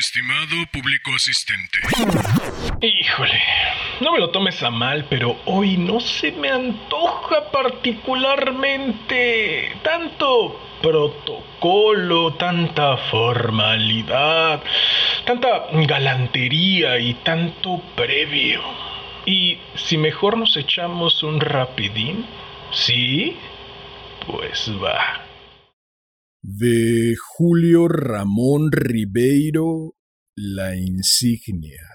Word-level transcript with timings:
Estimado 0.00 0.56
público 0.72 1.14
asistente. 1.14 1.78
Híjole, 2.80 3.38
no 4.00 4.12
me 4.12 4.18
lo 4.18 4.30
tomes 4.30 4.62
a 4.62 4.70
mal, 4.70 5.04
pero 5.10 5.36
hoy 5.44 5.76
no 5.76 6.00
se 6.00 6.32
me 6.32 6.48
antoja 6.48 7.50
particularmente 7.50 9.76
tanto 9.82 10.58
protocolo, 10.80 12.32
tanta 12.32 12.96
formalidad, 12.96 14.62
tanta 15.26 15.66
galantería 15.70 16.98
y 16.98 17.12
tanto 17.12 17.82
previo. 17.94 18.62
Y 19.26 19.58
si 19.74 19.98
mejor 19.98 20.38
nos 20.38 20.56
echamos 20.56 21.22
un 21.22 21.42
rapidín, 21.42 22.24
¿sí? 22.72 23.36
Pues 24.26 24.72
va. 24.82 25.26
De 26.42 27.16
Julio 27.36 27.86
Ramón 27.86 28.72
Ribeiro, 28.72 29.94
La 30.34 30.74
insignia. 30.74 31.86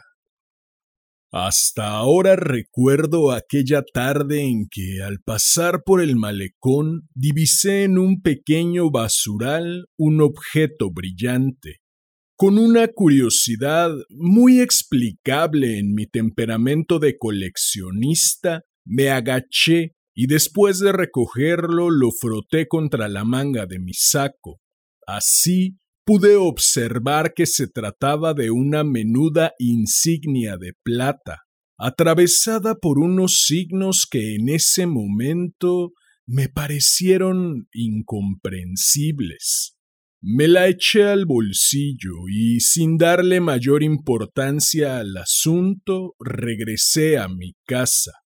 Hasta 1.32 1.98
ahora 1.98 2.36
recuerdo 2.36 3.32
aquella 3.32 3.82
tarde 3.82 4.44
en 4.44 4.68
que 4.70 5.02
al 5.02 5.20
pasar 5.20 5.82
por 5.84 6.00
el 6.00 6.16
malecón 6.16 7.10
divisé 7.16 7.86
en 7.86 7.98
un 7.98 8.22
pequeño 8.22 8.92
basural 8.92 9.88
un 9.98 10.22
objeto 10.22 10.92
brillante. 10.92 11.82
Con 12.38 12.60
una 12.60 12.88
curiosidad 12.90 13.90
muy 14.10 14.62
explicable 14.62 15.80
en 15.80 15.96
mi 15.96 16.06
temperamento 16.06 17.00
de 17.00 17.18
coleccionista, 17.18 18.62
me 18.86 19.10
agaché 19.10 19.96
y 20.16 20.28
después 20.28 20.80
de 20.80 20.94
recogerlo 20.94 21.90
lo 21.90 22.12
froté 22.12 22.68
contra 22.68 23.10
la 23.10 23.26
manga 23.26 23.66
de 23.66 23.80
mi 23.80 23.94
saco. 23.94 24.62
Así 25.06 25.78
pude 26.06 26.38
observar 26.38 27.34
que 27.36 27.46
se 27.46 27.68
trataba 27.68 28.34
de 28.34 28.50
una 28.50 28.84
menuda 28.84 29.54
insignia 29.60 30.58
de 30.58 30.74
plata, 30.84 31.42
atravesada 31.78 32.76
por 32.76 33.00
unos 33.00 33.44
signos 33.46 34.08
que 34.10 34.36
en 34.36 34.50
ese 34.50 34.88
momento 34.88 35.92
me 36.26 36.48
parecieron 36.48 37.68
incomprensibles. 37.74 39.76
Me 40.22 40.48
la 40.48 40.68
eché 40.68 41.04
al 41.04 41.26
bolsillo 41.26 42.28
y 42.32 42.60
sin 42.60 42.98
darle 42.98 43.42
mayor 43.42 43.84
importancia 43.84 44.98
al 44.98 45.18
asunto 45.18 46.16
regresé 46.20 47.18
a 47.18 47.28
mi 47.28 47.54
casa. 47.66 48.25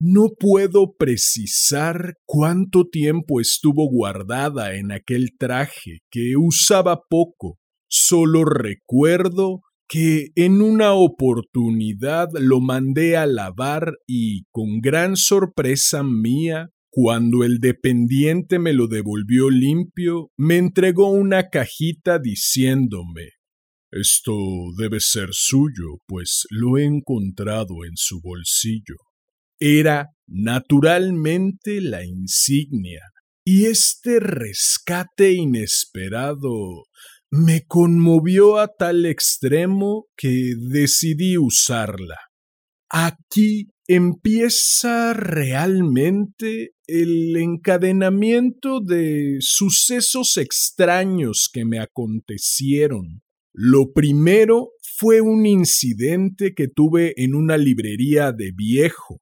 No 0.00 0.28
puedo 0.38 0.94
precisar 0.96 2.14
cuánto 2.24 2.88
tiempo 2.88 3.40
estuvo 3.40 3.90
guardada 3.90 4.76
en 4.76 4.92
aquel 4.92 5.30
traje 5.36 6.02
que 6.08 6.34
usaba 6.36 7.00
poco. 7.10 7.58
Solo 7.90 8.44
recuerdo 8.44 9.62
que 9.88 10.28
en 10.36 10.62
una 10.62 10.92
oportunidad 10.92 12.28
lo 12.38 12.60
mandé 12.60 13.16
a 13.16 13.26
lavar 13.26 13.94
y, 14.06 14.44
con 14.52 14.80
gran 14.80 15.16
sorpresa 15.16 16.04
mía, 16.04 16.68
cuando 16.90 17.42
el 17.42 17.58
dependiente 17.58 18.60
me 18.60 18.74
lo 18.74 18.86
devolvió 18.86 19.50
limpio, 19.50 20.30
me 20.36 20.58
entregó 20.58 21.10
una 21.10 21.48
cajita 21.48 22.20
diciéndome 22.20 23.30
Esto 23.90 24.32
debe 24.76 25.00
ser 25.00 25.30
suyo, 25.32 25.98
pues 26.06 26.46
lo 26.50 26.78
he 26.78 26.84
encontrado 26.84 27.84
en 27.84 27.96
su 27.96 28.20
bolsillo 28.20 29.07
era 29.60 30.10
naturalmente 30.26 31.80
la 31.80 32.04
insignia, 32.04 33.02
y 33.44 33.64
este 33.64 34.20
rescate 34.20 35.32
inesperado 35.32 36.84
me 37.30 37.64
conmovió 37.66 38.58
a 38.58 38.68
tal 38.68 39.06
extremo 39.06 40.06
que 40.16 40.54
decidí 40.70 41.38
usarla. 41.38 42.16
Aquí 42.90 43.70
empieza 43.86 45.12
realmente 45.12 46.72
el 46.86 47.36
encadenamiento 47.36 48.80
de 48.80 49.36
sucesos 49.40 50.36
extraños 50.36 51.50
que 51.52 51.64
me 51.64 51.80
acontecieron. 51.80 53.22
Lo 53.52 53.92
primero 53.92 54.70
fue 54.96 55.20
un 55.20 55.46
incidente 55.46 56.54
que 56.54 56.68
tuve 56.68 57.12
en 57.16 57.34
una 57.34 57.56
librería 57.58 58.32
de 58.32 58.52
viejo, 58.54 59.20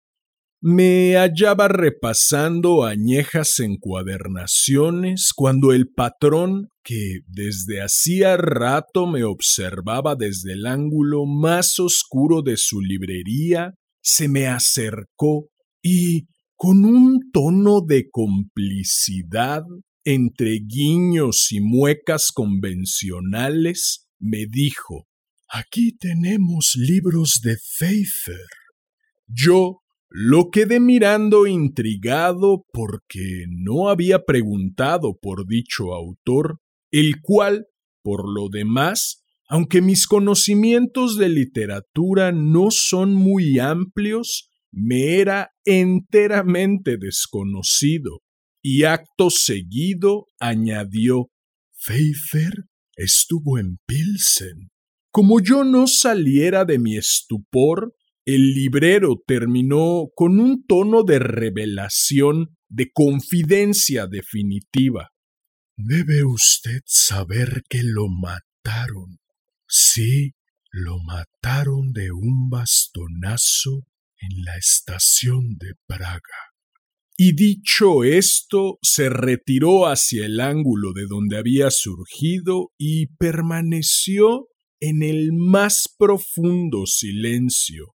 me 0.69 1.15
hallaba 1.15 1.69
repasando 1.69 2.85
añejas 2.85 3.61
encuadernaciones 3.61 5.31
cuando 5.33 5.73
el 5.73 5.93
patrón, 5.93 6.71
que 6.83 7.21
desde 7.29 7.83
hacía 7.83 8.37
rato 8.37 9.07
me 9.07 9.23
observaba 9.23 10.17
desde 10.17 10.55
el 10.55 10.67
ángulo 10.67 11.25
más 11.25 11.79
oscuro 11.79 12.43
de 12.43 12.57
su 12.57 12.81
librería, 12.81 13.75
se 14.03 14.27
me 14.27 14.49
acercó 14.49 15.51
y, 15.83 16.27
con 16.57 16.85
un 16.85 17.31
tono 17.33 17.81
de 17.81 18.11
complicidad, 18.11 19.63
entre 20.03 20.59
guiños 20.67 21.53
y 21.53 21.61
muecas 21.61 22.33
convencionales, 22.33 24.09
me 24.19 24.47
dijo 24.51 25.07
Aquí 25.49 25.97
tenemos 25.97 26.73
libros 26.75 27.39
de 27.41 27.57
Pfeiffer. 27.57 28.49
Yo 29.29 29.83
lo 30.09 30.51
quedé 30.51 30.81
mirando 30.81 31.47
intrigado 31.47 32.65
porque 32.73 33.47
no 33.49 33.89
había 33.89 34.25
preguntado 34.25 35.19
por 35.21 35.47
dicho 35.47 35.95
autor, 35.95 36.61
el 36.91 37.21
cual, 37.21 37.67
por 38.03 38.33
lo 38.33 38.49
demás, 38.49 39.25
aunque 39.49 39.81
mis 39.81 40.07
conocimientos 40.07 41.17
de 41.17 41.29
literatura 41.29 42.33
no 42.33 42.69
son 42.71 43.15
muy 43.15 43.59
amplios, 43.59 44.51
me 44.73 45.19
era 45.19 45.51
enteramente 45.65 46.97
desconocido, 46.99 48.21
y 48.63 48.85
acto 48.85 49.31
seguido 49.31 50.27
añadió 50.39 51.31
Pfeiffer 51.85 52.65
estuvo 52.97 53.59
en 53.59 53.79
Pilsen. 53.87 54.71
Como 55.11 55.41
yo 55.41 55.65
no 55.65 55.87
saliera 55.87 56.65
de 56.65 56.79
mi 56.79 56.97
estupor, 56.97 57.95
el 58.27 58.55
librero 58.55 59.23
terminó 59.25 60.09
con 60.17 60.41
un 60.41 60.67
tono 60.67 61.05
de 61.05 61.21
revelación, 61.21 62.57
de 62.69 62.91
confidencia 62.93 64.09
definitiva. 64.09 65.13
Debe 65.77 66.25
usted 66.25 66.81
saber 66.85 67.63
que 67.69 67.83
lo 67.85 68.09
mataron. 68.09 69.21
Sí, 69.69 70.35
lo 70.73 70.99
mataron 70.99 71.93
de 71.93 72.11
un 72.11 72.51
bastonazo 72.51 73.87
en 74.19 74.43
la 74.43 74.57
estación 74.57 75.57
de 75.59 75.75
Praga. 75.87 76.21
Y 77.17 77.33
dicho 77.33 78.03
esto, 78.03 78.79
se 78.83 79.09
retiró 79.09 79.87
hacia 79.87 80.27
el 80.27 80.41
ángulo 80.41 80.93
de 80.93 81.07
donde 81.07 81.39
había 81.39 81.71
surgido 81.71 82.73
y 82.77 83.07
permaneció 83.07 84.49
en 84.81 85.03
el 85.03 85.33
más 85.33 85.95
profundo 85.97 86.87
silencio, 86.87 87.96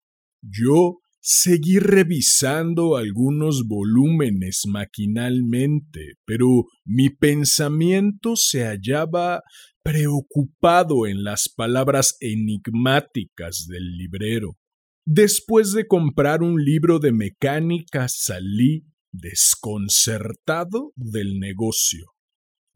yo 0.51 0.99
seguí 1.21 1.81
revisando 1.81 2.97
algunos 2.97 3.67
volúmenes 3.67 4.63
maquinalmente, 4.69 6.15
pero 6.25 6.67
mi 6.85 7.11
pensamiento 7.11 8.37
se 8.37 8.65
hallaba 8.65 9.43
preocupado 9.83 11.07
en 11.07 11.25
las 11.25 11.49
palabras 11.49 12.17
enigmáticas 12.21 13.67
del 13.69 13.97
librero. 13.97 14.57
Después 15.05 15.73
de 15.73 15.87
comprar 15.87 16.43
un 16.43 16.65
libro 16.65 16.99
de 16.99 17.13
mecánica 17.13 18.07
salí 18.09 18.85
desconcertado 19.13 20.93
del 20.97 21.39
negocio. 21.39 22.16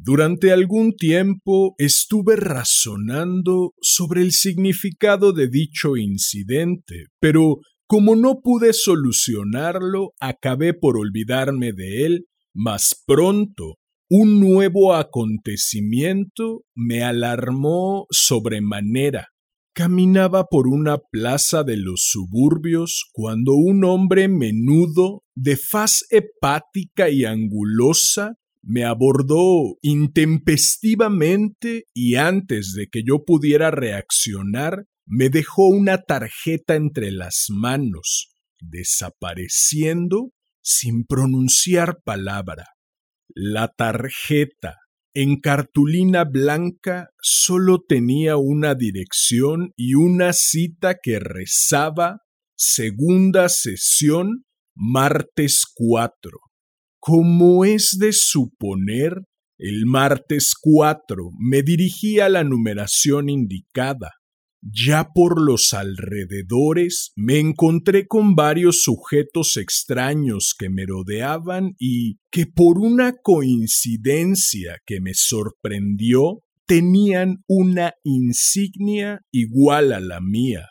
Durante 0.03 0.50
algún 0.50 0.94
tiempo 0.97 1.75
estuve 1.77 2.34
razonando 2.34 3.75
sobre 3.83 4.22
el 4.22 4.33
significado 4.33 5.34
de 5.34 5.47
dicho 5.47 5.98
incidente, 5.98 7.09
pero 7.21 7.59
como 7.86 8.16
no 8.16 8.41
pude 8.42 8.72
solucionarlo, 8.72 10.13
acabé 10.19 10.72
por 10.72 10.97
olvidarme 10.97 11.74
de 11.74 12.07
él, 12.07 12.27
mas 12.54 13.03
pronto 13.07 13.74
un 14.09 14.41
nuevo 14.41 14.95
acontecimiento 14.95 16.63
me 16.74 17.03
alarmó 17.03 18.07
sobremanera. 18.10 19.28
Caminaba 19.74 20.47
por 20.47 20.66
una 20.66 20.97
plaza 20.97 21.63
de 21.63 21.77
los 21.77 22.09
suburbios 22.10 23.04
cuando 23.13 23.53
un 23.53 23.84
hombre 23.84 24.28
menudo, 24.28 25.24
de 25.34 25.59
faz 25.59 26.07
hepática 26.09 27.10
y 27.10 27.27
angulosa, 27.27 28.36
me 28.62 28.84
abordó 28.84 29.78
intempestivamente 29.83 31.84
y 31.95 32.16
antes 32.16 32.74
de 32.74 32.89
que 32.89 33.03
yo 33.07 33.24
pudiera 33.24 33.71
reaccionar, 33.71 34.86
me 35.07 35.28
dejó 35.28 35.68
una 35.68 36.03
tarjeta 36.03 36.77
entre 36.77 37.10
las 37.10 37.47
manos, 37.48 38.33
desapareciendo 38.60 40.30
sin 40.62 41.04
pronunciar 41.04 41.98
palabra. 42.04 42.66
La 43.34 43.68
tarjeta, 43.68 44.77
En 45.12 45.41
cartulina 45.41 46.22
blanca 46.22 47.09
solo 47.21 47.80
tenía 47.80 48.36
una 48.36 48.77
dirección 48.77 49.72
y 49.77 49.95
una 49.95 50.33
cita 50.33 50.98
que 51.03 51.18
rezaba 51.18 52.21
segunda 52.57 53.48
sesión, 53.48 54.45
martes 54.77 55.65
4. 55.74 56.49
Como 57.00 57.64
es 57.64 57.97
de 57.98 58.12
suponer, 58.12 59.22
el 59.58 59.86
martes 59.86 60.54
4 60.60 61.30
me 61.38 61.62
dirigí 61.62 62.20
a 62.20 62.28
la 62.28 62.44
numeración 62.44 63.28
indicada. 63.28 64.12
Ya 64.62 65.08
por 65.14 65.41
los 65.41 65.72
alrededores 65.72 67.12
me 67.16 67.38
encontré 67.38 68.06
con 68.06 68.34
varios 68.34 68.82
sujetos 68.82 69.56
extraños 69.56 70.54
que 70.58 70.68
me 70.68 70.84
rodeaban 70.84 71.74
y 71.78 72.18
que 72.30 72.44
por 72.47 72.78
una 72.78 73.14
coincidencia 73.22 74.76
que 74.84 75.00
me 75.00 75.14
sorprendió 75.14 76.42
tenían 76.66 77.42
una 77.48 77.94
insignia 78.04 79.20
igual 79.32 79.92
a 79.92 80.00
la 80.00 80.20
mía. 80.20 80.70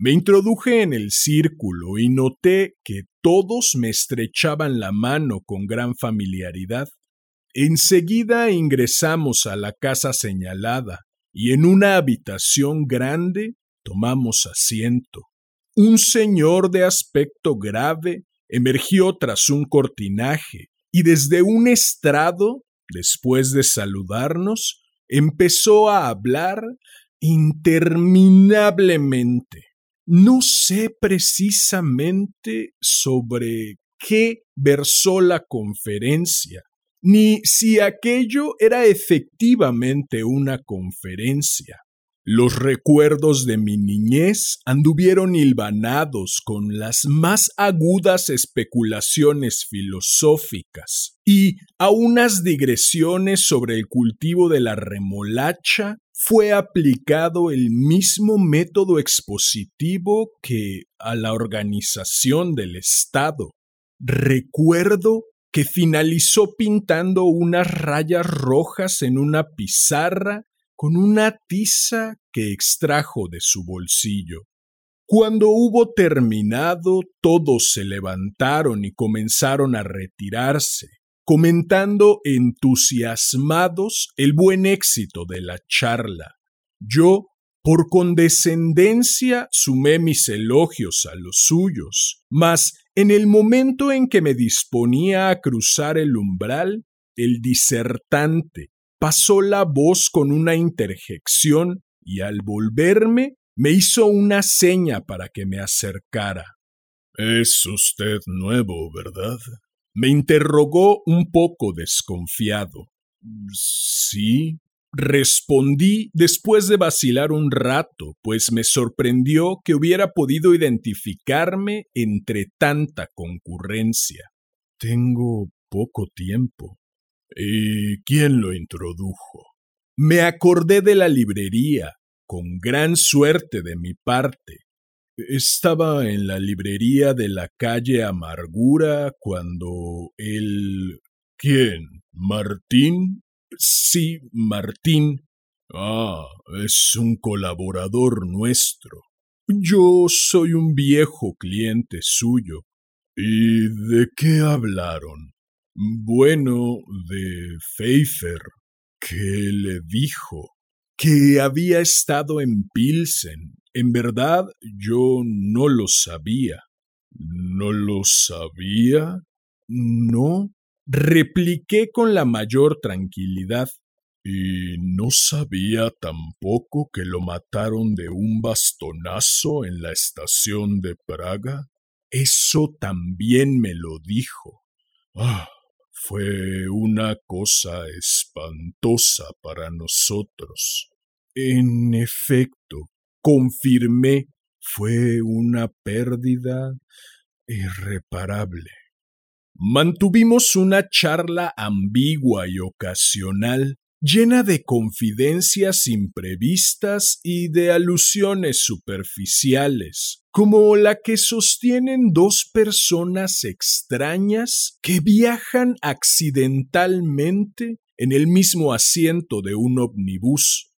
Me 0.00 0.12
introduje 0.12 0.82
en 0.82 0.92
el 0.92 1.10
círculo 1.10 1.98
y 1.98 2.08
noté 2.08 2.76
que 2.84 3.00
todos 3.20 3.72
me 3.74 3.88
estrechaban 3.88 4.78
la 4.78 4.92
mano 4.92 5.40
con 5.44 5.66
gran 5.66 5.96
familiaridad. 5.96 6.88
Enseguida 7.52 8.52
ingresamos 8.52 9.46
a 9.46 9.56
la 9.56 9.72
casa 9.72 10.12
señalada 10.12 11.00
y 11.32 11.52
en 11.52 11.64
una 11.64 11.96
habitación 11.96 12.86
grande 12.86 13.56
tomamos 13.82 14.48
asiento. 14.48 15.22
Un 15.74 15.98
señor 15.98 16.70
de 16.70 16.84
aspecto 16.84 17.56
grave 17.56 18.22
emergió 18.48 19.16
tras 19.18 19.50
un 19.50 19.64
cortinaje 19.64 20.68
y 20.92 21.02
desde 21.02 21.42
un 21.42 21.66
estrado, 21.66 22.62
después 22.94 23.50
de 23.50 23.64
saludarnos, 23.64 24.80
empezó 25.08 25.90
a 25.90 26.06
hablar 26.06 26.62
interminablemente. 27.18 29.67
No 30.10 30.40
sé 30.40 30.88
precisamente 30.98 32.70
sobre 32.80 33.76
qué 33.98 34.38
versó 34.56 35.20
la 35.20 35.44
conferencia, 35.46 36.62
ni 37.02 37.42
si 37.44 37.78
aquello 37.78 38.54
era 38.58 38.86
efectivamente 38.86 40.24
una 40.24 40.60
conferencia. 40.64 41.82
Los 42.24 42.56
recuerdos 42.56 43.44
de 43.44 43.58
mi 43.58 43.76
niñez 43.76 44.60
anduvieron 44.64 45.34
hilvanados 45.34 46.40
con 46.42 46.78
las 46.78 47.04
más 47.06 47.50
agudas 47.58 48.30
especulaciones 48.30 49.66
filosóficas 49.68 51.18
y 51.22 51.56
a 51.78 51.90
unas 51.90 52.42
digresiones 52.44 53.44
sobre 53.46 53.74
el 53.74 53.88
cultivo 53.88 54.48
de 54.48 54.60
la 54.60 54.74
remolacha 54.74 55.98
fue 56.20 56.52
aplicado 56.52 57.52
el 57.52 57.70
mismo 57.70 58.38
método 58.38 58.98
expositivo 58.98 60.32
que 60.42 60.82
a 60.98 61.14
la 61.14 61.32
organización 61.32 62.56
del 62.56 62.74
Estado. 62.74 63.52
Recuerdo 64.00 65.26
que 65.52 65.64
finalizó 65.64 66.56
pintando 66.58 67.24
unas 67.24 67.70
rayas 67.70 68.26
rojas 68.26 69.02
en 69.02 69.16
una 69.16 69.44
pizarra 69.54 70.42
con 70.74 70.96
una 70.96 71.38
tiza 71.46 72.16
que 72.32 72.52
extrajo 72.52 73.28
de 73.30 73.38
su 73.40 73.64
bolsillo. 73.64 74.42
Cuando 75.06 75.48
hubo 75.50 75.92
terminado, 75.92 77.00
todos 77.22 77.70
se 77.72 77.84
levantaron 77.84 78.84
y 78.84 78.92
comenzaron 78.92 79.76
a 79.76 79.84
retirarse, 79.84 80.88
comentando 81.28 82.22
entusiasmados 82.24 84.08
el 84.16 84.32
buen 84.32 84.64
éxito 84.64 85.26
de 85.28 85.42
la 85.42 85.58
charla. 85.68 86.36
Yo, 86.80 87.26
por 87.62 87.90
condescendencia, 87.90 89.46
sumé 89.52 89.98
mis 89.98 90.26
elogios 90.30 91.04
a 91.04 91.14
los 91.16 91.36
suyos, 91.36 92.24
mas 92.30 92.78
en 92.94 93.10
el 93.10 93.26
momento 93.26 93.92
en 93.92 94.08
que 94.08 94.22
me 94.22 94.32
disponía 94.32 95.28
a 95.28 95.42
cruzar 95.42 95.98
el 95.98 96.16
umbral, 96.16 96.86
el 97.14 97.42
disertante 97.42 98.70
pasó 98.98 99.42
la 99.42 99.64
voz 99.64 100.08
con 100.08 100.32
una 100.32 100.54
interjección 100.54 101.82
y 102.00 102.20
al 102.20 102.38
volverme 102.42 103.34
me 103.54 103.72
hizo 103.72 104.06
una 104.06 104.40
seña 104.40 105.04
para 105.04 105.28
que 105.28 105.44
me 105.44 105.58
acercara. 105.58 106.56
Es 107.18 107.66
usted 107.66 108.20
nuevo, 108.24 108.90
¿verdad? 108.94 109.36
Me 109.94 110.08
interrogó 110.08 111.02
un 111.06 111.30
poco 111.30 111.72
desconfiado. 111.72 112.86
Sí, 113.52 114.58
Respondí 114.92 116.10
después 116.14 116.66
de 116.66 116.78
vacilar 116.78 117.30
un 117.30 117.50
rato, 117.50 118.16
pues 118.22 118.50
me 118.52 118.64
sorprendió 118.64 119.58
que 119.62 119.74
hubiera 119.74 120.12
podido 120.12 120.54
identificarme 120.54 121.84
entre 121.92 122.46
tanta 122.58 123.06
concurrencia. 123.14 124.30
Tengo 124.78 125.50
poco 125.68 126.06
tiempo. 126.14 126.78
¿Y 127.36 128.02
quién 128.04 128.40
lo 128.40 128.54
introdujo? 128.54 129.44
Me 129.96 130.22
acordé 130.22 130.80
de 130.80 130.94
la 130.94 131.08
librería, 131.08 131.92
con 132.26 132.58
gran 132.58 132.96
suerte 132.96 133.60
de 133.62 133.76
mi 133.76 133.92
parte. 133.92 134.60
Estaba 135.26 136.08
en 136.08 136.28
la 136.28 136.38
librería 136.38 137.12
de 137.12 137.28
la 137.28 137.48
calle 137.48 138.04
Amargura 138.04 139.12
cuando 139.18 140.12
el... 140.16 141.00
¿Quién? 141.36 142.04
¿Martín? 142.12 143.24
Sí, 143.56 144.20
Martín. 144.30 145.26
Ah, 145.74 146.24
es 146.62 146.94
un 146.94 147.16
colaborador 147.16 148.28
nuestro. 148.28 149.00
Yo 149.48 150.04
soy 150.06 150.52
un 150.52 150.74
viejo 150.76 151.34
cliente 151.36 151.98
suyo. 152.00 152.60
¿Y 153.16 153.62
de 153.90 154.06
qué 154.14 154.38
hablaron? 154.38 155.32
Bueno, 155.74 156.76
de 157.08 157.56
Pfeiffer, 157.76 158.40
que 159.00 159.50
le 159.52 159.80
dijo 159.84 160.57
que 160.98 161.40
había 161.40 161.80
estado 161.80 162.40
en 162.40 162.68
Pilsen. 162.74 163.54
En 163.72 163.92
verdad, 163.92 164.46
yo 164.60 165.22
no 165.24 165.68
lo 165.68 165.86
sabía. 165.86 166.64
¿No 167.12 167.72
lo 167.72 168.00
sabía? 168.02 169.20
No, 169.68 170.50
repliqué 170.86 171.90
con 171.92 172.14
la 172.14 172.24
mayor 172.24 172.80
tranquilidad. 172.82 173.68
¿Y 174.24 174.76
no 174.78 175.10
sabía 175.10 175.90
tampoco 176.00 176.90
que 176.92 177.04
lo 177.04 177.20
mataron 177.20 177.94
de 177.94 178.08
un 178.08 178.40
bastonazo 178.42 179.64
en 179.64 179.80
la 179.80 179.92
estación 179.92 180.80
de 180.80 180.96
Praga? 181.06 181.68
Eso 182.10 182.74
también 182.80 183.60
me 183.60 183.72
lo 183.74 184.00
dijo. 184.00 184.64
Ah, 185.14 185.48
fue 186.00 186.68
una 186.70 187.16
cosa 187.26 187.86
espantosa 187.88 189.24
para 189.42 189.70
nosotros. 189.70 190.90
En 191.34 191.94
efecto, 191.94 192.90
confirmé, 193.20 194.28
fue 194.60 195.22
una 195.22 195.68
pérdida 195.82 196.72
irreparable. 197.46 198.70
Mantuvimos 199.54 200.54
una 200.56 200.88
charla 200.88 201.52
ambigua 201.56 202.46
y 202.48 202.60
ocasional, 202.60 203.76
llena 204.00 204.44
de 204.44 204.62
confidencias 204.62 205.88
imprevistas 205.88 207.18
y 207.24 207.48
de 207.48 207.72
alusiones 207.72 208.60
superficiales, 208.62 210.22
como 210.38 210.76
la 210.76 211.00
que 211.02 211.16
sostienen 211.16 212.12
dos 212.12 212.48
personas 212.52 213.42
extrañas 213.42 214.78
que 214.82 215.00
viajan 215.00 215.74
accidentalmente 215.82 217.80
en 217.96 218.12
el 218.12 218.28
mismo 218.28 218.72
asiento 218.72 219.42
de 219.42 219.56
un 219.56 219.80
omnibus. 219.80 220.70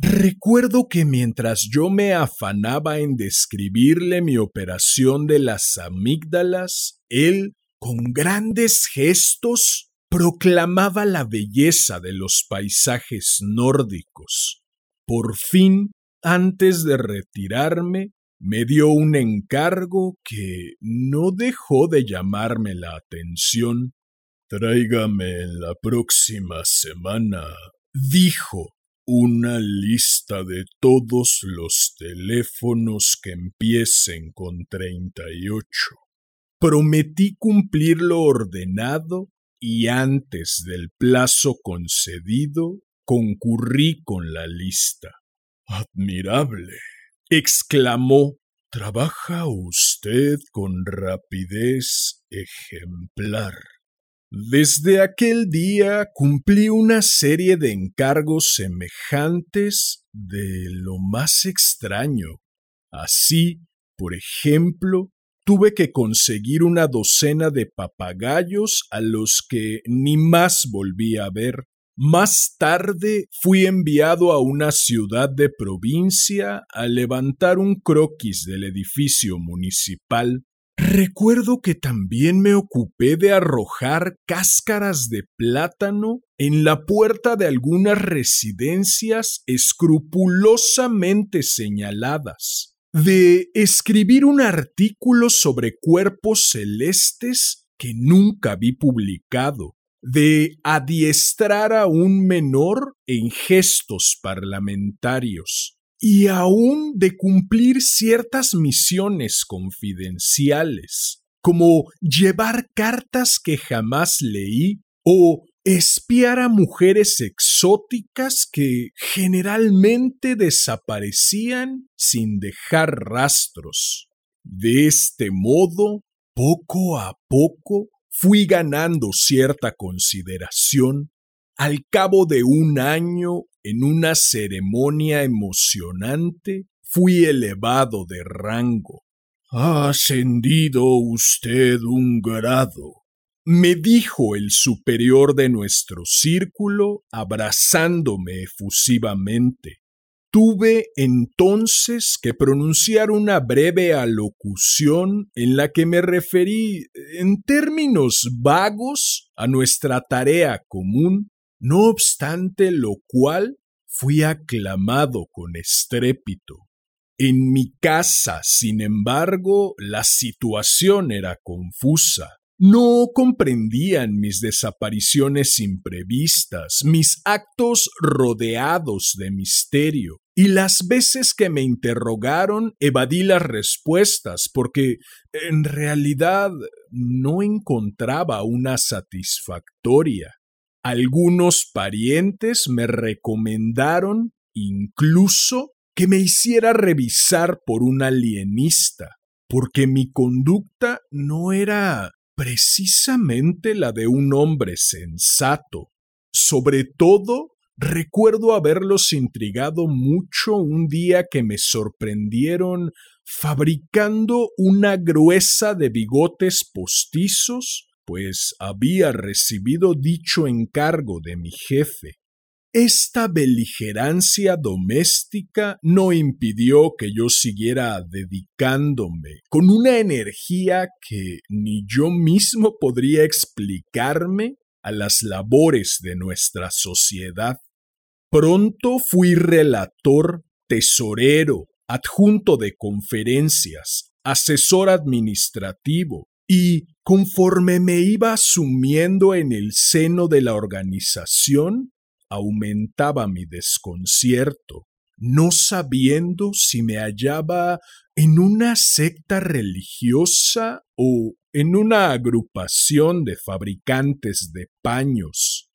Recuerdo 0.00 0.86
que 0.88 1.04
mientras 1.04 1.68
yo 1.68 1.90
me 1.90 2.12
afanaba 2.12 3.00
en 3.00 3.16
describirle 3.16 4.22
mi 4.22 4.36
operación 4.36 5.26
de 5.26 5.40
las 5.40 5.76
amígdalas, 5.76 7.00
él 7.08 7.54
con 7.80 8.12
grandes 8.12 8.86
gestos 8.86 9.90
proclamaba 10.08 11.04
la 11.04 11.24
belleza 11.24 11.98
de 11.98 12.12
los 12.12 12.46
paisajes 12.48 13.38
nórdicos. 13.40 14.62
Por 15.04 15.36
fin, 15.36 15.90
antes 16.22 16.84
de 16.84 16.96
retirarme, 16.96 18.12
me 18.40 18.64
dio 18.64 18.88
un 18.88 19.14
encargo 19.16 20.18
que 20.24 20.74
no 20.80 21.30
dejó 21.30 21.88
de 21.88 22.04
llamarme 22.06 22.74
la 22.74 22.96
atención. 22.96 23.92
Tráigame 24.48 25.46
la 25.46 25.74
próxima 25.80 26.64
semana, 26.64 27.44
dijo, 27.92 28.74
una 29.06 29.58
lista 29.60 30.42
de 30.42 30.64
todos 30.80 31.40
los 31.42 31.94
teléfonos 31.98 33.18
que 33.22 33.32
empiecen 33.32 34.32
con 34.32 34.64
treinta 34.68 35.24
y 35.32 35.48
ocho. 35.48 35.96
Prometí 36.58 37.36
cumplir 37.38 37.98
lo 37.98 38.22
ordenado 38.22 39.28
y 39.60 39.88
antes 39.88 40.64
del 40.66 40.90
plazo 40.96 41.56
concedido 41.62 42.80
concurrí 43.04 44.02
con 44.04 44.32
la 44.32 44.46
lista. 44.46 45.10
Admirable. 45.66 46.78
Exclamó. 47.30 48.36
Trabaja 48.72 49.46
usted 49.46 50.36
con 50.52 50.84
rapidez 50.84 52.24
ejemplar. 52.30 53.54
Desde 54.30 55.00
aquel 55.00 55.50
día 55.50 56.08
cumplí 56.14 56.68
una 56.68 57.02
serie 57.02 57.56
de 57.56 57.72
encargos 57.72 58.54
semejantes 58.54 60.04
de 60.12 60.66
lo 60.70 60.98
más 60.98 61.46
extraño. 61.46 62.36
Así, 62.92 63.60
por 63.96 64.14
ejemplo, 64.14 65.10
tuve 65.44 65.74
que 65.74 65.90
conseguir 65.90 66.62
una 66.62 66.86
docena 66.86 67.50
de 67.50 67.66
papagayos 67.66 68.84
a 68.90 69.00
los 69.00 69.44
que 69.48 69.80
ni 69.86 70.16
más 70.16 70.68
volví 70.70 71.16
a 71.16 71.28
ver. 71.28 71.64
Más 72.02 72.56
tarde 72.58 73.26
fui 73.42 73.66
enviado 73.66 74.32
a 74.32 74.40
una 74.40 74.72
ciudad 74.72 75.28
de 75.28 75.50
provincia 75.50 76.64
a 76.72 76.86
levantar 76.86 77.58
un 77.58 77.74
croquis 77.74 78.46
del 78.46 78.64
edificio 78.64 79.36
municipal. 79.38 80.44
Recuerdo 80.78 81.60
que 81.60 81.74
también 81.74 82.40
me 82.40 82.54
ocupé 82.54 83.18
de 83.18 83.32
arrojar 83.32 84.16
cáscaras 84.26 85.10
de 85.10 85.24
plátano 85.36 86.22
en 86.38 86.64
la 86.64 86.86
puerta 86.86 87.36
de 87.36 87.46
algunas 87.46 88.00
residencias 88.00 89.42
escrupulosamente 89.44 91.42
señaladas 91.42 92.76
de 92.94 93.50
escribir 93.52 94.24
un 94.24 94.40
artículo 94.40 95.28
sobre 95.28 95.74
cuerpos 95.78 96.48
celestes 96.50 97.66
que 97.76 97.92
nunca 97.94 98.56
vi 98.56 98.72
publicado, 98.72 99.74
de 100.02 100.56
adiestrar 100.62 101.72
a 101.72 101.86
un 101.86 102.26
menor 102.26 102.94
en 103.06 103.30
gestos 103.30 104.18
parlamentarios 104.22 105.76
y 106.00 106.28
aún 106.28 106.94
de 106.96 107.16
cumplir 107.16 107.82
ciertas 107.82 108.54
misiones 108.54 109.44
confidenciales, 109.46 111.22
como 111.42 111.84
llevar 112.00 112.68
cartas 112.74 113.38
que 113.42 113.58
jamás 113.58 114.18
leí 114.22 114.80
o 115.04 115.44
espiar 115.64 116.38
a 116.38 116.48
mujeres 116.48 117.20
exóticas 117.20 118.46
que 118.50 118.88
generalmente 118.96 120.36
desaparecían 120.36 121.88
sin 121.96 122.38
dejar 122.38 122.90
rastros. 122.90 124.08
De 124.42 124.86
este 124.86 125.28
modo, 125.30 126.02
poco 126.34 126.98
a 126.98 127.18
poco, 127.28 127.88
fui 128.10 128.46
ganando 128.46 129.10
cierta 129.12 129.72
consideración. 129.72 131.10
Al 131.56 131.84
cabo 131.90 132.26
de 132.26 132.42
un 132.42 132.78
año, 132.78 133.44
en 133.62 133.84
una 133.84 134.14
ceremonia 134.14 135.22
emocionante, 135.22 136.66
fui 136.82 137.24
elevado 137.24 138.04
de 138.06 138.22
rango. 138.24 139.04
Ha 139.52 139.88
ascendido 139.88 140.84
usted 140.84 141.80
un 141.82 142.20
grado, 142.20 143.00
me 143.44 143.74
dijo 143.74 144.36
el 144.36 144.50
superior 144.50 145.34
de 145.34 145.48
nuestro 145.48 146.02
círculo, 146.04 147.04
abrazándome 147.10 148.42
efusivamente. 148.42 149.79
Tuve 150.32 150.86
entonces 150.94 152.16
que 152.22 152.34
pronunciar 152.34 153.10
una 153.10 153.40
breve 153.40 153.94
alocución 153.94 155.30
en 155.34 155.56
la 155.56 155.72
que 155.72 155.86
me 155.86 156.00
referí 156.02 156.86
en 157.18 157.42
términos 157.42 158.28
vagos 158.38 159.32
a 159.34 159.48
nuestra 159.48 160.02
tarea 160.08 160.62
común, 160.68 161.32
no 161.58 161.88
obstante 161.88 162.70
lo 162.70 162.94
cual 163.08 163.56
fui 163.88 164.22
aclamado 164.22 165.26
con 165.32 165.56
estrépito. 165.56 166.68
En 167.18 167.52
mi 167.52 167.72
casa, 167.80 168.40
sin 168.44 168.80
embargo, 168.80 169.74
la 169.78 170.04
situación 170.04 171.10
era 171.10 171.38
confusa. 171.42 172.39
No 172.62 173.06
comprendían 173.14 174.16
mis 174.16 174.40
desapariciones 174.42 175.58
imprevistas, 175.60 176.80
mis 176.84 177.22
actos 177.24 177.88
rodeados 178.02 179.14
de 179.16 179.30
misterio, 179.30 180.18
y 180.36 180.48
las 180.48 180.86
veces 180.86 181.32
que 181.32 181.48
me 181.48 181.62
interrogaron 181.62 182.74
evadí 182.78 183.22
las 183.22 183.40
respuestas 183.40 184.50
porque 184.52 184.98
en 185.32 185.64
realidad 185.64 186.50
no 186.90 187.42
encontraba 187.42 188.42
una 188.42 188.76
satisfactoria. 188.76 190.34
Algunos 190.84 191.64
parientes 191.72 192.64
me 192.68 192.86
recomendaron 192.86 194.32
incluso 194.54 195.70
que 195.96 196.06
me 196.06 196.18
hiciera 196.18 196.74
revisar 196.74 197.60
por 197.64 197.82
un 197.82 198.02
alienista, 198.02 199.16
porque 199.48 199.86
mi 199.86 200.12
conducta 200.12 201.00
no 201.10 201.52
era 201.52 202.10
precisamente 202.40 203.74
la 203.74 203.92
de 203.92 204.06
un 204.06 204.32
hombre 204.32 204.72
sensato. 204.78 205.90
Sobre 206.32 206.84
todo, 206.84 207.50
recuerdo 207.76 208.54
haberlos 208.54 209.12
intrigado 209.12 209.86
mucho 209.86 210.56
un 210.56 210.86
día 210.86 211.26
que 211.30 211.42
me 211.42 211.58
sorprendieron 211.58 212.92
fabricando 213.26 214.48
una 214.56 214.96
gruesa 214.96 215.74
de 215.74 215.90
bigotes 215.90 216.66
postizos, 216.72 217.90
pues 218.06 218.54
había 218.58 219.12
recibido 219.12 219.92
dicho 219.92 220.46
encargo 220.46 221.20
de 221.22 221.36
mi 221.36 221.50
jefe. 221.50 222.19
Esta 222.72 223.26
beligerancia 223.26 224.56
doméstica 224.56 225.76
no 225.82 226.12
impidió 226.12 226.92
que 226.96 227.10
yo 227.12 227.28
siguiera 227.28 228.00
dedicándome 228.08 229.40
con 229.48 229.68
una 229.68 229.98
energía 229.98 230.86
que 231.08 231.40
ni 231.48 231.82
yo 231.84 232.10
mismo 232.10 232.76
podría 232.78 233.24
explicarme 233.24 234.54
a 234.84 234.92
las 234.92 235.24
labores 235.24 235.98
de 236.00 236.14
nuestra 236.14 236.70
sociedad. 236.70 237.56
Pronto 238.30 238.98
fui 239.00 239.34
relator, 239.34 240.44
tesorero, 240.68 241.66
adjunto 241.88 242.56
de 242.56 242.74
conferencias, 242.78 244.12
asesor 244.24 244.90
administrativo, 244.90 246.28
y 246.46 246.86
conforme 247.02 247.80
me 247.80 247.98
iba 247.98 248.36
sumiendo 248.36 249.34
en 249.34 249.50
el 249.50 249.72
seno 249.72 250.28
de 250.28 250.42
la 250.42 250.54
organización, 250.54 251.90
aumentaba 252.30 253.26
mi 253.26 253.44
desconcierto, 253.44 254.86
no 255.16 255.50
sabiendo 255.50 256.52
si 256.54 256.82
me 256.82 256.94
hallaba 256.94 257.80
en 258.14 258.38
una 258.38 258.76
secta 258.76 259.40
religiosa 259.40 260.82
o 260.96 261.34
en 261.52 261.76
una 261.76 262.12
agrupación 262.12 263.24
de 263.24 263.36
fabricantes 263.36 264.50
de 264.54 264.68
paños. 264.82 265.68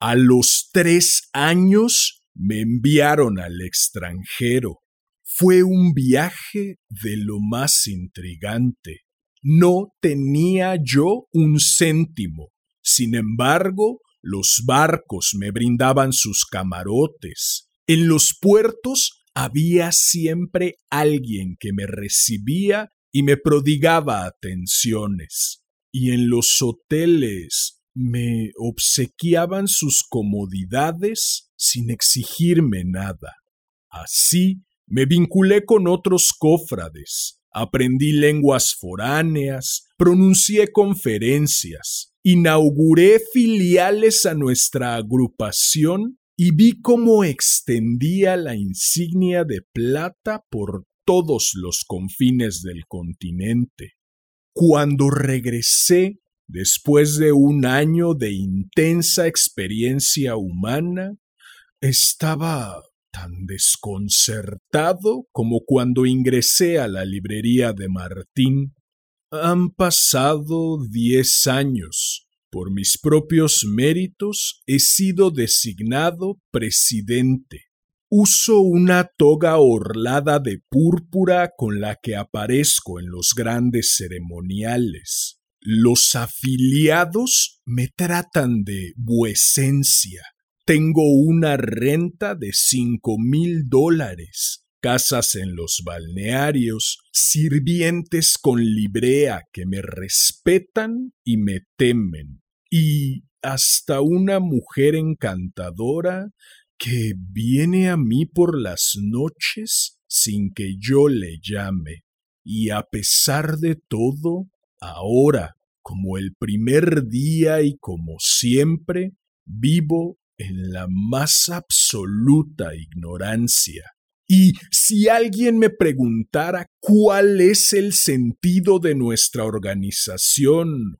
A 0.00 0.16
los 0.16 0.68
tres 0.72 1.28
años 1.32 2.22
me 2.34 2.60
enviaron 2.60 3.38
al 3.38 3.60
extranjero. 3.62 4.80
Fue 5.22 5.62
un 5.62 5.94
viaje 5.94 6.76
de 6.88 7.16
lo 7.16 7.38
más 7.40 7.86
intrigante. 7.86 9.02
No 9.42 9.92
tenía 10.00 10.76
yo 10.82 11.26
un 11.32 11.58
céntimo. 11.60 12.50
Sin 12.82 13.14
embargo, 13.14 14.00
los 14.22 14.62
barcos 14.64 15.34
me 15.36 15.50
brindaban 15.50 16.12
sus 16.12 16.44
camarotes. 16.46 17.68
En 17.86 18.08
los 18.08 18.36
puertos 18.40 19.24
había 19.34 19.92
siempre 19.92 20.76
alguien 20.90 21.56
que 21.58 21.72
me 21.72 21.86
recibía 21.86 22.92
y 23.10 23.22
me 23.24 23.36
prodigaba 23.36 24.24
atenciones. 24.24 25.62
Y 25.92 26.12
en 26.12 26.30
los 26.30 26.62
hoteles 26.62 27.82
me 27.94 28.50
obsequiaban 28.56 29.68
sus 29.68 30.02
comodidades 30.08 31.50
sin 31.56 31.90
exigirme 31.90 32.84
nada. 32.84 33.36
Así 33.90 34.62
me 34.86 35.04
vinculé 35.04 35.64
con 35.64 35.86
otros 35.86 36.32
cofrades, 36.38 37.40
aprendí 37.52 38.12
lenguas 38.12 38.74
foráneas, 38.74 39.88
pronuncié 39.98 40.72
conferencias, 40.72 42.11
inauguré 42.22 43.20
filiales 43.32 44.26
a 44.26 44.34
nuestra 44.34 44.94
agrupación 44.96 46.18
y 46.36 46.54
vi 46.54 46.80
cómo 46.80 47.24
extendía 47.24 48.36
la 48.36 48.54
insignia 48.54 49.44
de 49.44 49.62
plata 49.72 50.44
por 50.50 50.84
todos 51.04 51.52
los 51.54 51.84
confines 51.86 52.62
del 52.62 52.86
continente. 52.86 53.94
Cuando 54.54 55.10
regresé, 55.10 56.20
después 56.48 57.16
de 57.16 57.32
un 57.32 57.66
año 57.66 58.14
de 58.14 58.32
intensa 58.32 59.26
experiencia 59.26 60.36
humana, 60.36 61.16
estaba 61.80 62.82
tan 63.12 63.46
desconcertado 63.46 65.26
como 65.32 65.60
cuando 65.66 66.06
ingresé 66.06 66.78
a 66.78 66.88
la 66.88 67.04
librería 67.04 67.72
de 67.72 67.88
Martín 67.88 68.74
han 69.32 69.70
pasado 69.70 70.78
diez 70.90 71.46
años, 71.46 72.26
por 72.50 72.70
mis 72.70 72.98
propios 72.98 73.64
méritos, 73.66 74.62
he 74.66 74.78
sido 74.78 75.30
designado 75.30 76.38
presidente. 76.50 77.62
Uso 78.10 78.60
una 78.60 79.08
toga 79.16 79.56
orlada 79.56 80.38
de 80.38 80.60
púrpura 80.68 81.52
con 81.56 81.80
la 81.80 81.96
que 82.02 82.14
aparezco 82.14 83.00
en 83.00 83.08
los 83.08 83.30
grandes 83.34 83.94
ceremoniales. 83.96 85.40
Los 85.60 86.14
afiliados 86.14 87.62
me 87.64 87.88
tratan 87.88 88.64
de 88.64 88.92
vuecencia. 88.96 90.22
Tengo 90.66 91.10
una 91.10 91.56
renta 91.56 92.34
de 92.34 92.50
cinco 92.52 93.16
mil 93.18 93.70
dólares, 93.70 94.61
casas 94.82 95.36
en 95.36 95.54
los 95.54 95.82
balnearios, 95.84 96.98
sirvientes 97.12 98.36
con 98.36 98.62
librea 98.62 99.44
que 99.52 99.64
me 99.64 99.80
respetan 99.80 101.12
y 101.24 101.36
me 101.36 101.60
temen, 101.76 102.42
y 102.68 103.22
hasta 103.42 104.00
una 104.00 104.40
mujer 104.40 104.96
encantadora 104.96 106.30
que 106.76 107.12
viene 107.16 107.90
a 107.90 107.96
mí 107.96 108.26
por 108.26 108.60
las 108.60 108.96
noches 109.00 110.00
sin 110.08 110.52
que 110.52 110.74
yo 110.78 111.08
le 111.08 111.38
llame. 111.40 112.02
Y 112.44 112.70
a 112.70 112.82
pesar 112.82 113.58
de 113.58 113.76
todo, 113.76 114.48
ahora, 114.80 115.54
como 115.80 116.18
el 116.18 116.34
primer 116.34 117.06
día 117.06 117.62
y 117.62 117.76
como 117.78 118.16
siempre, 118.18 119.12
vivo 119.44 120.18
en 120.38 120.72
la 120.72 120.88
más 120.88 121.48
absoluta 121.48 122.74
ignorancia. 122.74 123.84
Y 124.34 124.54
si 124.70 125.10
alguien 125.10 125.58
me 125.58 125.68
preguntara 125.68 126.64
cuál 126.80 127.42
es 127.42 127.74
el 127.74 127.92
sentido 127.92 128.78
de 128.78 128.94
nuestra 128.94 129.44
organización, 129.44 130.96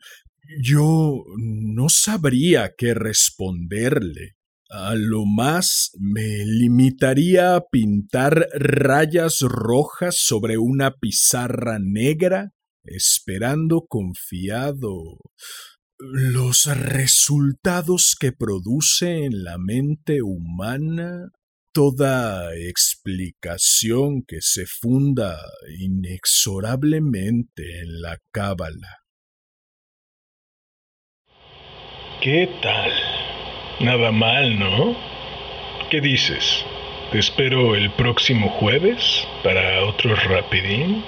yo 0.62 1.24
no 1.38 1.88
sabría 1.88 2.74
qué 2.76 2.92
responderle. 2.92 4.34
A 4.68 4.94
lo 4.96 5.24
más 5.24 5.92
me 5.98 6.44
limitaría 6.44 7.56
a 7.56 7.64
pintar 7.70 8.48
rayas 8.52 9.40
rojas 9.40 10.16
sobre 10.18 10.58
una 10.58 10.98
pizarra 10.98 11.78
negra, 11.80 12.50
esperando 12.84 13.86
confiado 13.88 15.16
los 15.98 16.66
resultados 16.66 18.14
que 18.20 18.32
produce 18.32 19.24
en 19.24 19.42
la 19.42 19.56
mente 19.56 20.20
humana 20.20 21.30
toda 21.72 22.54
explicación 22.54 24.22
que 24.26 24.40
se 24.40 24.66
funda 24.66 25.38
inexorablemente 25.78 27.80
en 27.80 28.02
la 28.02 28.18
cábala. 28.30 28.98
¿Qué 32.20 32.48
tal? 32.62 32.92
Nada 33.80 34.12
mal, 34.12 34.58
¿no? 34.58 34.96
¿Qué 35.90 36.00
dices? 36.00 36.64
¿Te 37.10 37.18
espero 37.18 37.74
el 37.74 37.90
próximo 37.92 38.48
jueves 38.48 39.26
para 39.42 39.84
otro 39.84 40.14
rapidín? 40.14 41.02